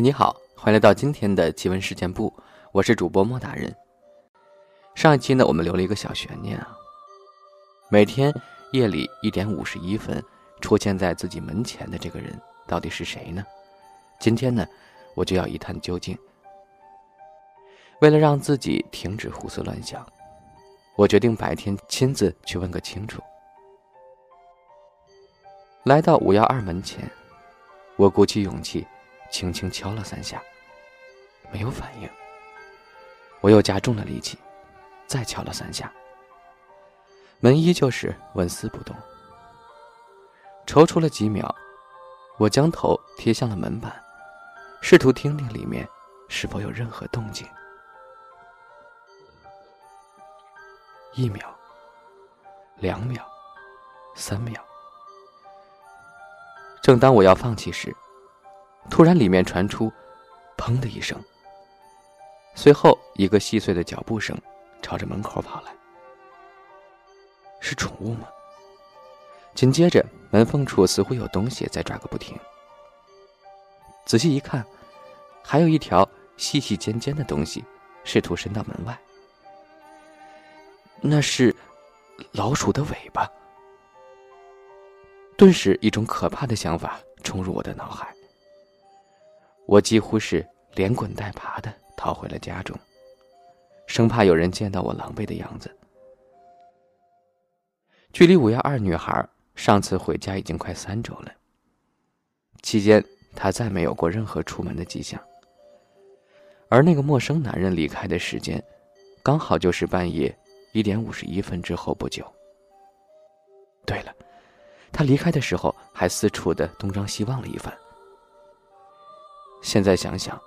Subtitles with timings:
[0.00, 2.32] 你好，欢迎来到今天的奇闻事件部，
[2.72, 3.70] 我是主播莫大人。
[4.94, 6.74] 上一期呢，我们留了一个小悬念啊，
[7.90, 8.34] 每天
[8.72, 10.24] 夜里一点五十一分
[10.62, 12.34] 出现在自己门前的这个人
[12.66, 13.44] 到底是谁呢？
[14.18, 14.66] 今天呢，
[15.14, 16.16] 我就要一探究竟。
[18.00, 20.06] 为了让自己停止胡思乱想，
[20.96, 23.20] 我决定白天亲自去问个清楚。
[25.84, 27.06] 来到五幺二门前，
[27.96, 28.86] 我鼓起勇气，
[29.30, 30.42] 轻轻敲了三下，
[31.52, 32.08] 没有反应。
[33.40, 34.38] 我又加重了力气，
[35.06, 35.90] 再敲了三下，
[37.38, 38.94] 门依旧是纹丝不动。
[40.66, 41.52] 踌躇了几秒，
[42.38, 44.02] 我将头贴向了门板，
[44.82, 45.88] 试图听听里面
[46.28, 47.48] 是否有任何动静。
[51.14, 51.52] 一秒，
[52.76, 53.24] 两秒，
[54.14, 54.62] 三秒。
[56.82, 57.94] 正当我要放弃时，
[58.88, 59.92] 突然里面传出
[60.56, 61.20] “砰”的一声，
[62.54, 64.36] 随后一个细碎的脚步声
[64.80, 65.72] 朝着门口跑来。
[67.60, 68.28] 是宠物吗？
[69.54, 72.38] 紧接着门缝处似乎有东西在抓个不停。
[74.06, 74.64] 仔细一看，
[75.42, 77.64] 还有一条细细尖尖的东西
[78.02, 78.98] 试图伸到门外。
[81.00, 81.54] 那是
[82.32, 83.30] 老鼠的尾巴。
[85.36, 88.14] 顿时，一种可怕的想法冲入我的脑海。
[89.70, 92.76] 我几乎是连滚带爬的逃回了家中，
[93.86, 95.70] 生怕有人见到我狼狈的样子。
[98.12, 101.32] 距离五幺二女孩上次回家已经快三周了，
[102.62, 103.00] 期间
[103.36, 105.22] 她再没有过任何出门的迹象。
[106.68, 108.60] 而那个陌生男人离开的时间，
[109.22, 110.36] 刚好就是半夜
[110.72, 112.26] 一点五十一分之后不久。
[113.86, 114.12] 对了。
[114.90, 117.72] 他离开的时候还四处的东张西望了一番。
[119.62, 120.40] 现在想想，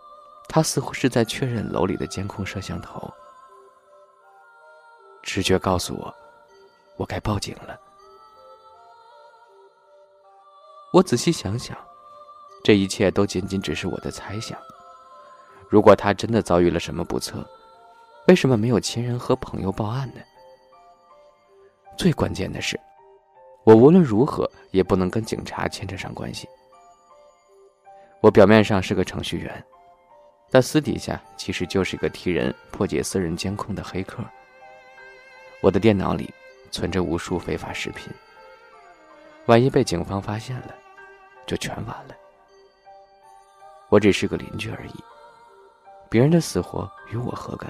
[0.48, 3.12] 他似乎是在确认楼里的监控摄像头。
[5.22, 6.14] 直觉告诉我，
[6.98, 7.80] 我该报警了。
[10.92, 11.78] 我仔细想想，
[12.64, 14.58] 这一切都仅仅只是我的猜想。
[15.70, 17.44] 如果他真的遭遇了什么不测，
[18.28, 20.22] 为什么没有亲人和朋友报案呢？
[21.98, 22.80] 最关键的是。
[23.64, 26.50] 我无论如何也不能跟警察牵扯上关系。
[28.24, 29.66] 我表面上是个程序员，
[30.50, 34.24] 但私底下其实就是个替人破解私人监控的黑客。
[35.60, 36.34] 我的电脑里
[36.72, 38.10] 存着无数非法视频，
[39.48, 40.74] 万一被警方发现了，
[41.46, 42.16] 就全完了。
[43.90, 45.04] 我只是个邻居而已，
[46.10, 47.70] 别人的死活与我何干？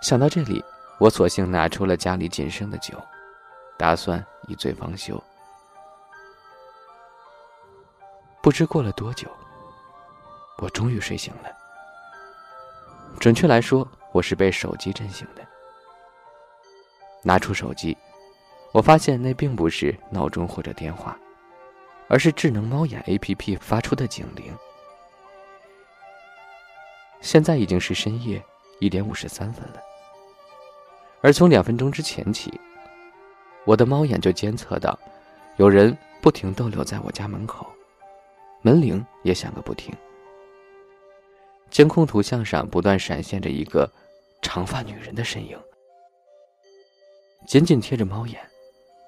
[0.00, 0.64] 想到这里，
[1.00, 2.94] 我索性拿出了家里仅剩的酒。
[3.76, 5.20] 打算一醉方休。
[8.40, 9.28] 不知过了多久，
[10.58, 11.50] 我终于睡醒了。
[13.18, 15.42] 准确来说，我是被手机震醒的。
[17.22, 17.96] 拿出手机，
[18.72, 21.18] 我发现那并不是闹钟或者电话，
[22.08, 24.56] 而是智能猫眼 APP 发出的警铃。
[27.20, 28.40] 现在已经是深夜
[28.78, 29.80] 一点五十三分了，
[31.20, 32.58] 而从两分钟之前起。
[33.64, 34.96] 我的猫眼就监测到，
[35.56, 37.66] 有人不停逗留在我家门口，
[38.62, 39.94] 门铃也响个不停。
[41.70, 43.90] 监控图像上不断闪现着一个
[44.42, 45.58] 长发女人的身影，
[47.46, 48.40] 紧紧贴着猫眼，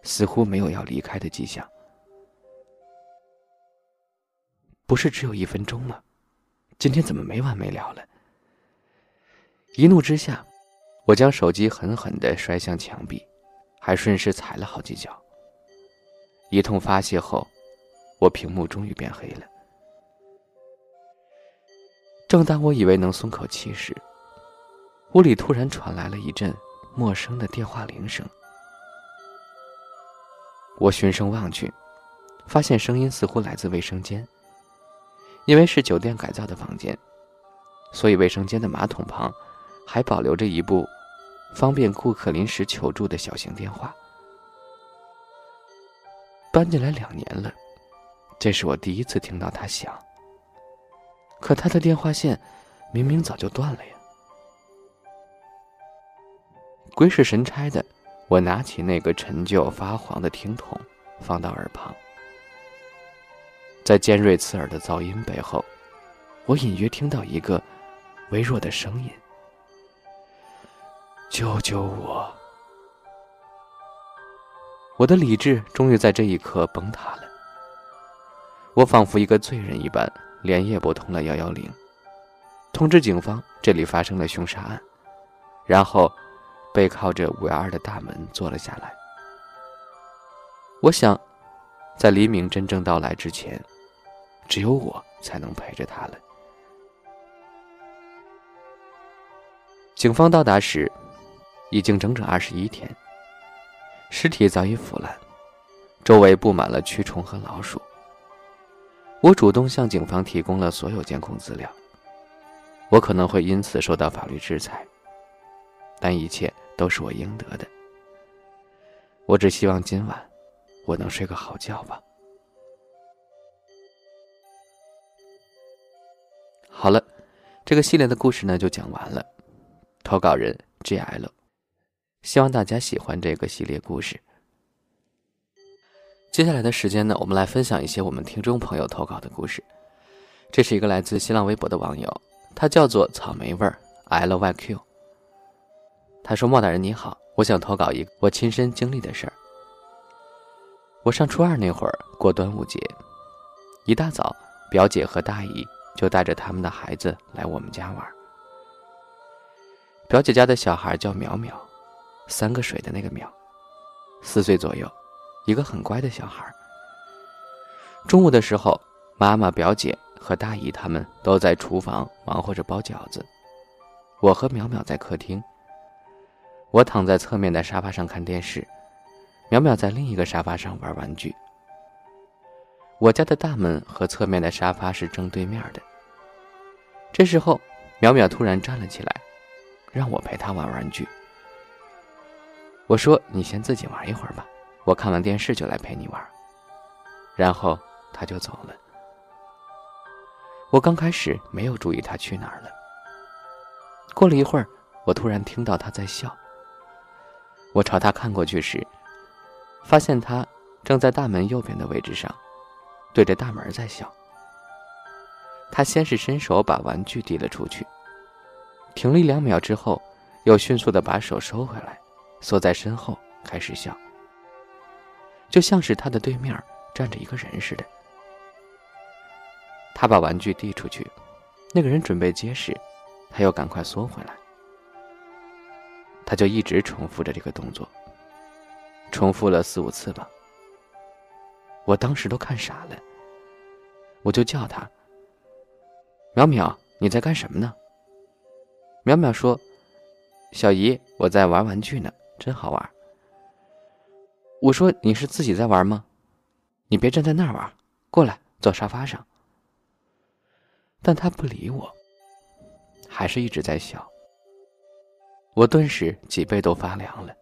[0.02, 1.66] 似乎没有要离开的迹象。
[4.86, 6.02] 不是只有一分钟吗？
[6.78, 8.04] 今天怎么没完没了了？
[9.76, 10.44] 一怒之下，
[11.06, 13.24] 我将手机狠狠的摔向墙壁。
[13.82, 15.18] 还顺势踩了好几脚。
[16.50, 17.48] 一通发泄后，
[18.20, 19.42] 我屏幕终于变黑了。
[22.28, 23.96] 正当我以为能松口气时，
[25.14, 26.54] 屋里突然传来了一阵
[26.94, 28.24] 陌生的电话铃声。
[30.78, 31.72] 我循声望去，
[32.46, 34.26] 发现声音似乎来自卫生间。
[35.46, 36.96] 因为是酒店改造的房间，
[37.92, 39.32] 所以卫生间的马桶旁
[39.86, 40.86] 还保留着一部。
[41.52, 43.92] 方便顾客临时求助的小型电话，
[46.52, 47.52] 搬进来两年了，
[48.40, 49.96] 这是我第一次听到他响。
[51.40, 52.40] 可他的电话线
[52.92, 53.94] 明明早就断了呀！
[56.94, 57.84] 鬼使神差的，
[58.28, 60.80] 我拿起那个陈旧发黄的听筒，
[61.20, 61.94] 放到耳旁，
[63.84, 65.64] 在尖锐刺耳的噪音背后，
[66.46, 67.62] 我隐约听到一个
[68.30, 69.10] 微弱的声音。
[71.30, 72.34] 救救我！
[74.96, 77.29] 我的理智终于在这一刻崩塌了。
[78.74, 80.10] 我仿佛一个罪人一般，
[80.42, 81.68] 连夜拨通了幺幺零，
[82.72, 84.80] 通知警方这里发生了凶杀案，
[85.66, 86.10] 然后
[86.72, 88.94] 背靠着五幺二的大门坐了下来。
[90.80, 91.20] 我想，
[91.96, 93.60] 在黎明真正到来之前，
[94.48, 96.14] 只有我才能陪着他了。
[99.96, 100.90] 警方到达时，
[101.70, 102.88] 已经整整二十一天，
[104.10, 105.14] 尸体早已腐烂，
[106.04, 107.82] 周围布满了蛆虫和老鼠。
[109.22, 111.70] 我主动向警方提供了所有监控资料，
[112.88, 114.86] 我可能会因此受到法律制裁，
[116.00, 117.66] 但一切都是我应得的。
[119.26, 120.30] 我只希望今晚
[120.86, 122.00] 我能睡个好觉吧。
[126.70, 127.04] 好了，
[127.66, 129.24] 这个系列的故事呢就讲完了。
[130.02, 131.30] 投稿人 G.L，
[132.22, 134.18] 希望大家喜欢这个系列故事。
[136.30, 139.62] 接下来的时间呢，我们来分享一些我们听众朋友投稿的故事。
[140.52, 142.08] 这是一个来自新浪微博的网友，
[142.54, 143.76] 他叫做草莓味儿
[144.08, 144.78] LYQ。
[146.22, 149.32] 他说：“莫大人你好，我想投稿一个我亲身经历的事儿。
[151.02, 152.78] 我上初二那会儿过端午节，
[153.84, 154.34] 一大早，
[154.70, 155.66] 表姐和大姨
[155.96, 158.06] 就带着他们的孩子来我们家玩。
[160.08, 161.50] 表姐家的小孩叫淼淼，
[162.28, 163.26] 三个水的那个淼，
[164.22, 164.88] 四岁左右。”
[165.50, 166.44] 一个很乖的小孩。
[168.06, 168.80] 中午的时候，
[169.18, 173.26] 妈妈、表姐和大姨他们都在厨房忙活着包饺子，
[174.20, 175.42] 我和淼淼在客厅。
[176.70, 178.64] 我躺在侧面的沙发上看电视，
[179.50, 181.34] 淼淼在另一个沙发上玩玩具。
[183.00, 185.82] 我家的大门和侧面的沙发是正对面的。
[187.12, 187.60] 这时候，
[188.00, 189.12] 淼淼突然站了起来，
[189.90, 191.08] 让我陪她玩玩具。
[192.86, 194.46] 我说：“你先自己玩一会儿吧。”
[194.84, 196.20] 我看完电视就来陪你玩，
[197.36, 197.78] 然后
[198.12, 198.74] 他就走了。
[200.70, 202.70] 我刚开始没有注意他去哪儿了。
[204.14, 204.66] 过了一会儿，
[205.04, 206.34] 我突然听到他在笑。
[207.72, 208.84] 我朝他看过去时，
[209.84, 210.46] 发现他
[210.82, 212.34] 正在大门右边的位置上，
[213.12, 214.12] 对着大门在笑。
[215.70, 217.86] 他先是伸手把玩具递了出去，
[218.94, 220.02] 停了一两秒之后，
[220.44, 221.98] 又迅速的把手收回来，
[222.40, 223.96] 缩在身后开始笑。
[225.50, 226.56] 就像是他的对面
[226.94, 227.84] 站着一个人似的。
[229.94, 231.06] 他把玩具递出去，
[231.74, 232.74] 那个人准备接时，
[233.30, 234.32] 他又赶快缩回来。
[236.24, 237.86] 他就一直重复着这个动作，
[239.10, 240.28] 重复了四五次吧。
[241.84, 242.96] 我当时都看傻了，
[244.22, 244.88] 我就叫他
[246.36, 247.74] ：“淼淼，你在干什么呢？”
[249.04, 249.58] 淼淼说
[250.52, 252.90] ：“小姨，我在玩玩具呢，真好玩。”
[254.62, 256.04] 我说：“你是自己在玩吗？
[256.88, 257.72] 你别站在那儿玩，
[258.10, 259.24] 过来坐沙发上。”
[261.02, 261.90] 但他不理我，
[263.08, 264.06] 还是一直在笑。
[265.54, 267.34] 我顿时脊背都发凉了，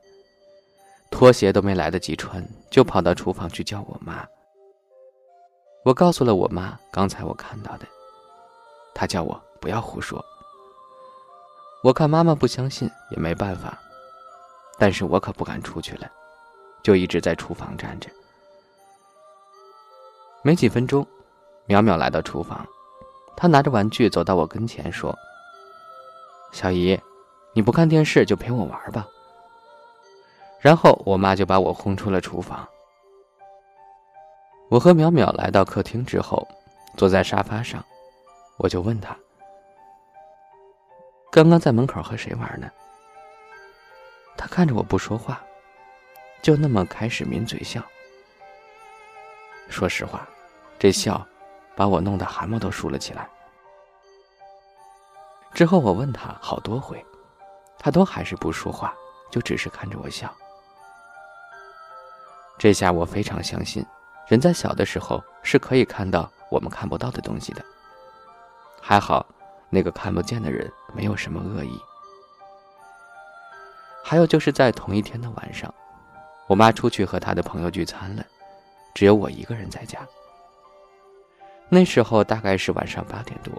[1.11, 4.25] 拖鞋都没来得及穿，就跑到厨房去叫我妈。
[5.85, 7.87] 我告诉了我妈刚才我看到的，
[8.95, 10.25] 她叫我不要胡说。
[11.83, 13.77] 我看妈妈不相信也没办法，
[14.79, 16.09] 但是我可不敢出去了。
[16.83, 18.09] 就一直在厨房站着。
[20.43, 21.07] 没几分钟，
[21.67, 22.67] 淼淼来到厨房，
[23.37, 25.17] 她拿着玩具走到我跟前说
[26.53, 26.99] ：“小姨，
[27.53, 29.07] 你不看电视就陪我玩吧。”
[30.61, 32.67] 然后我妈就把我轰出了厨房。
[34.71, 36.47] 我和淼淼来到客厅之后，
[36.97, 37.85] 坐在沙发上，
[38.57, 39.17] 我就问她
[41.31, 42.71] ：“刚刚在门口和谁玩呢？”
[44.39, 45.43] 她看着我不说话。
[46.43, 47.83] 就那么开始抿嘴笑。
[49.69, 50.27] 说实话，
[50.79, 51.27] 这笑
[51.77, 53.29] 把我弄得汗毛都竖了起来。
[55.53, 57.05] 之后我问他好多回，
[57.79, 58.95] 他都还是不说话，
[59.31, 60.33] 就只是看着我笑。
[62.57, 63.85] 这下我非常相信，
[64.27, 67.65] 人在小的时候是可以看到我们看不到的东西的。
[68.81, 69.27] 还好，
[69.69, 71.79] 那个看不见的人没有什么恶意。
[74.03, 75.73] 还有就是在同一天的晚上。
[76.49, 78.27] 我妈出去和她的朋友聚餐了，
[78.95, 80.01] 只有我一个人在家。
[81.69, 83.53] 那时候大概是晚上八点多，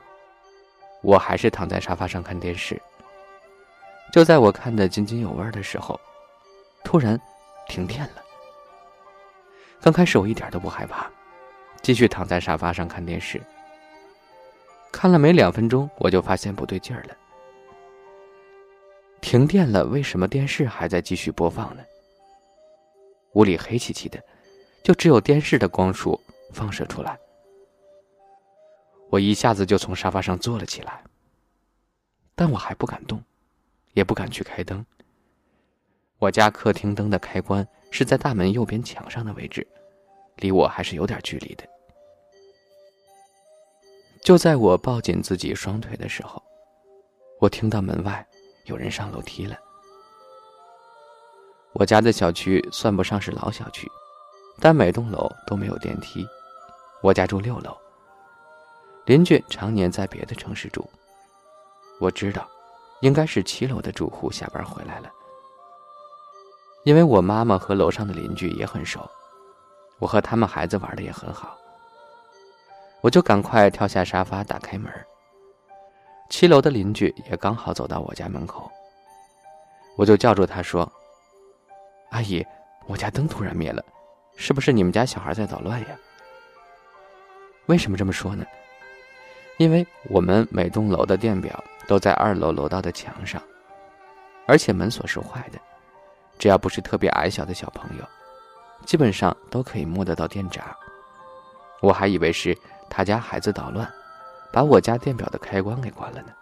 [1.01, 2.81] 我还是躺在沙发上看电视。
[4.12, 6.00] 就在我看得津津有味的时候，
[6.84, 7.19] 突然
[7.67, 8.24] 停电了。
[9.79, 11.08] 刚开始我一点都不害怕，
[11.84, 13.39] 继续躺在沙发上看电视。
[14.91, 17.15] 看了没两分钟，我就发现不对劲儿了。
[19.22, 21.84] 停电了，为什么电视还在继续播放呢？
[23.33, 24.24] 屋里黑漆漆的，
[24.83, 26.19] 就只有电视的光束
[26.51, 27.17] 放射出来。
[29.09, 31.03] 我一下子就从沙发上坐了起来，
[32.36, 33.24] 但我还不敢动，
[33.93, 34.86] 也不敢去开灯。
[36.17, 39.65] 我家客厅灯的开关是在大门右边墙上的位置，
[40.38, 41.63] 离我还是有点距离的。
[44.21, 46.43] 就在我抱紧自己双腿的时候，
[47.39, 48.27] 我听到门外
[48.65, 49.57] 有人上楼梯了。
[51.73, 53.89] 我家的小区算不上是老小区，
[54.59, 56.27] 但每栋楼都没有电梯。
[57.01, 57.77] 我家住六楼。
[59.05, 60.88] 邻居常年在别的城市住，
[61.99, 62.47] 我知道，
[63.01, 65.09] 应该是七楼的住户下班回来了。
[66.83, 69.09] 因为我妈妈和楼上的邻居也很熟，
[69.99, 71.57] 我和他们孩子玩的也很好，
[73.01, 74.91] 我就赶快跳下沙发，打开门。
[76.29, 78.69] 七楼的邻居也刚好走到我家门口，
[79.97, 80.89] 我就叫住他说
[82.09, 82.45] ：“阿姨，
[82.87, 83.83] 我家灯突然灭了，
[84.35, 85.87] 是不是你们家小孩在捣乱呀？”
[87.67, 88.45] 为什么这么说呢？
[89.57, 93.41] 因为我们每栋楼的电表都在二楼楼道的墙上，
[94.47, 95.59] 而且门锁是坏的，
[96.37, 98.03] 只要不是特别矮小的小朋友，
[98.85, 100.75] 基本上都可以摸得到电闸。
[101.81, 102.57] 我还以为是
[102.89, 103.87] 他家孩子捣乱，
[104.51, 106.33] 把我家电表的开关给关了呢。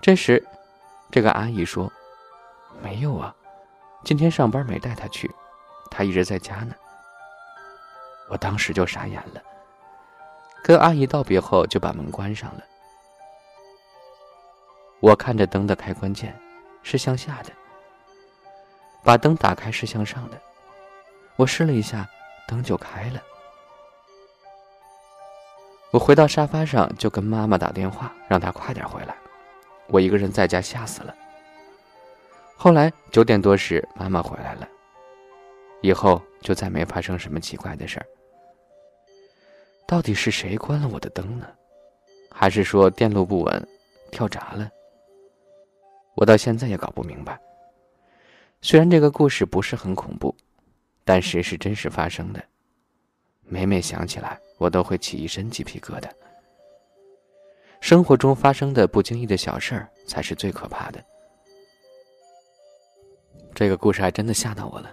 [0.00, 0.42] 这时，
[1.10, 1.92] 这个阿姨说
[2.80, 3.34] ：“没有啊，
[4.04, 5.30] 今天上班没带他去，
[5.90, 6.74] 他一直在家呢。”
[8.30, 9.42] 我当时就傻眼了。
[10.62, 12.62] 跟阿姨道别后，就把门关上了。
[15.00, 16.34] 我看着灯的开关键
[16.82, 17.50] 是向下的，
[19.02, 20.40] 把灯打开是向上的。
[21.36, 22.08] 我试了一下，
[22.48, 23.22] 灯就开了。
[25.90, 29.14] 我回到沙发上，就跟妈妈打电话，让她快点回来。
[29.88, 31.14] 我一个人在家，吓死了。
[32.64, 34.66] 后来九点多时，妈妈回来了，
[35.82, 38.06] 以后就再没发生什么奇怪的事儿。
[39.86, 41.46] 到底是谁关了我的灯呢？
[42.32, 43.68] 还是说电路不稳，
[44.10, 44.70] 跳闸了？
[46.14, 47.38] 我到现在也搞不明白。
[48.62, 50.34] 虽然这个故事不是很恐怖，
[51.04, 52.42] 但是是真实发生的。
[53.42, 56.08] 每每想起来，我都会起一身鸡皮疙瘩。
[57.82, 61.04] 生活中发生的不经意的小事儿，才是最可怕的。
[63.54, 64.90] 这个故事还真的吓到我了。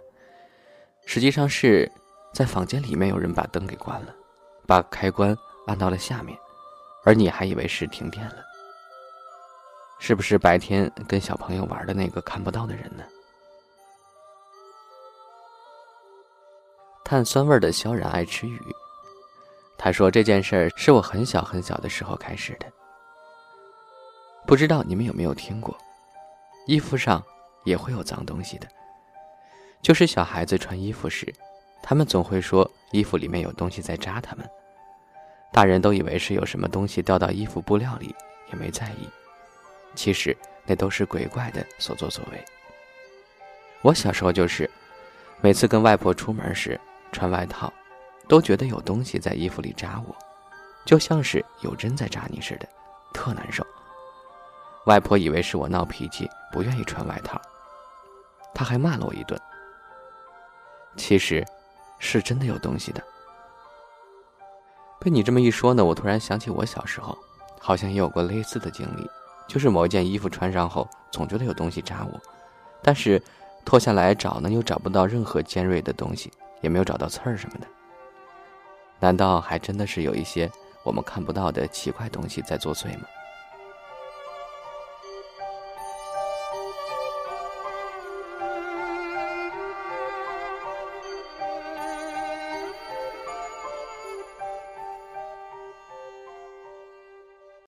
[1.05, 1.91] 实际上是
[2.33, 4.15] 在房间里面有人把灯给关了。
[4.67, 5.35] 把开关
[5.67, 6.37] 按到了下面，
[7.03, 8.37] 而你还以为是停电了，
[9.99, 13.03] 是不是白天跟小朋友玩的那个看不到的人呢？
[17.03, 18.61] 碳酸味的萧然爱吃鱼，
[19.77, 22.65] 他说这件事儿是我很小很小的时候开始的。
[24.47, 25.77] 不知道你们有没有听过，
[26.65, 27.21] 衣服上
[27.63, 28.67] 也会有脏东西的，
[29.81, 31.33] 就是小孩子穿衣服时，
[31.81, 34.49] 他们总会说衣服里面有东西在扎他们。
[35.51, 38.15] 大人都以为是有什么东西掉到衣服布料里，
[38.51, 39.09] 也没在意。
[39.95, 42.43] 其实那都是鬼怪的所作所为。
[43.81, 44.69] 我小时候就是，
[45.41, 46.79] 每次跟外婆出门时
[47.11, 47.71] 穿外套，
[48.27, 50.15] 都觉得有东西在衣服里扎我，
[50.85, 52.69] 就像是有针在扎你似的，
[53.13, 53.65] 特难受。
[54.85, 57.41] 外婆以为是我闹脾气，不愿意穿外套，
[58.53, 59.39] 他还骂了我一顿。
[60.97, 61.45] 其实，
[61.99, 63.01] 是真的有东西的。
[64.99, 67.17] 被你这么一说呢，我突然想起我小时候，
[67.59, 69.09] 好像也有过类似的经历，
[69.47, 72.19] 就是某一件衣服穿上后，总觉得有东西扎我，
[72.83, 73.21] 但是
[73.65, 76.31] 脱下来找呢，又找不到任何尖锐的东西，
[76.61, 77.65] 也没有找到刺儿什么的。
[78.99, 80.51] 难道还真的是有一些
[80.83, 83.05] 我们看不到的奇怪东西在作祟吗？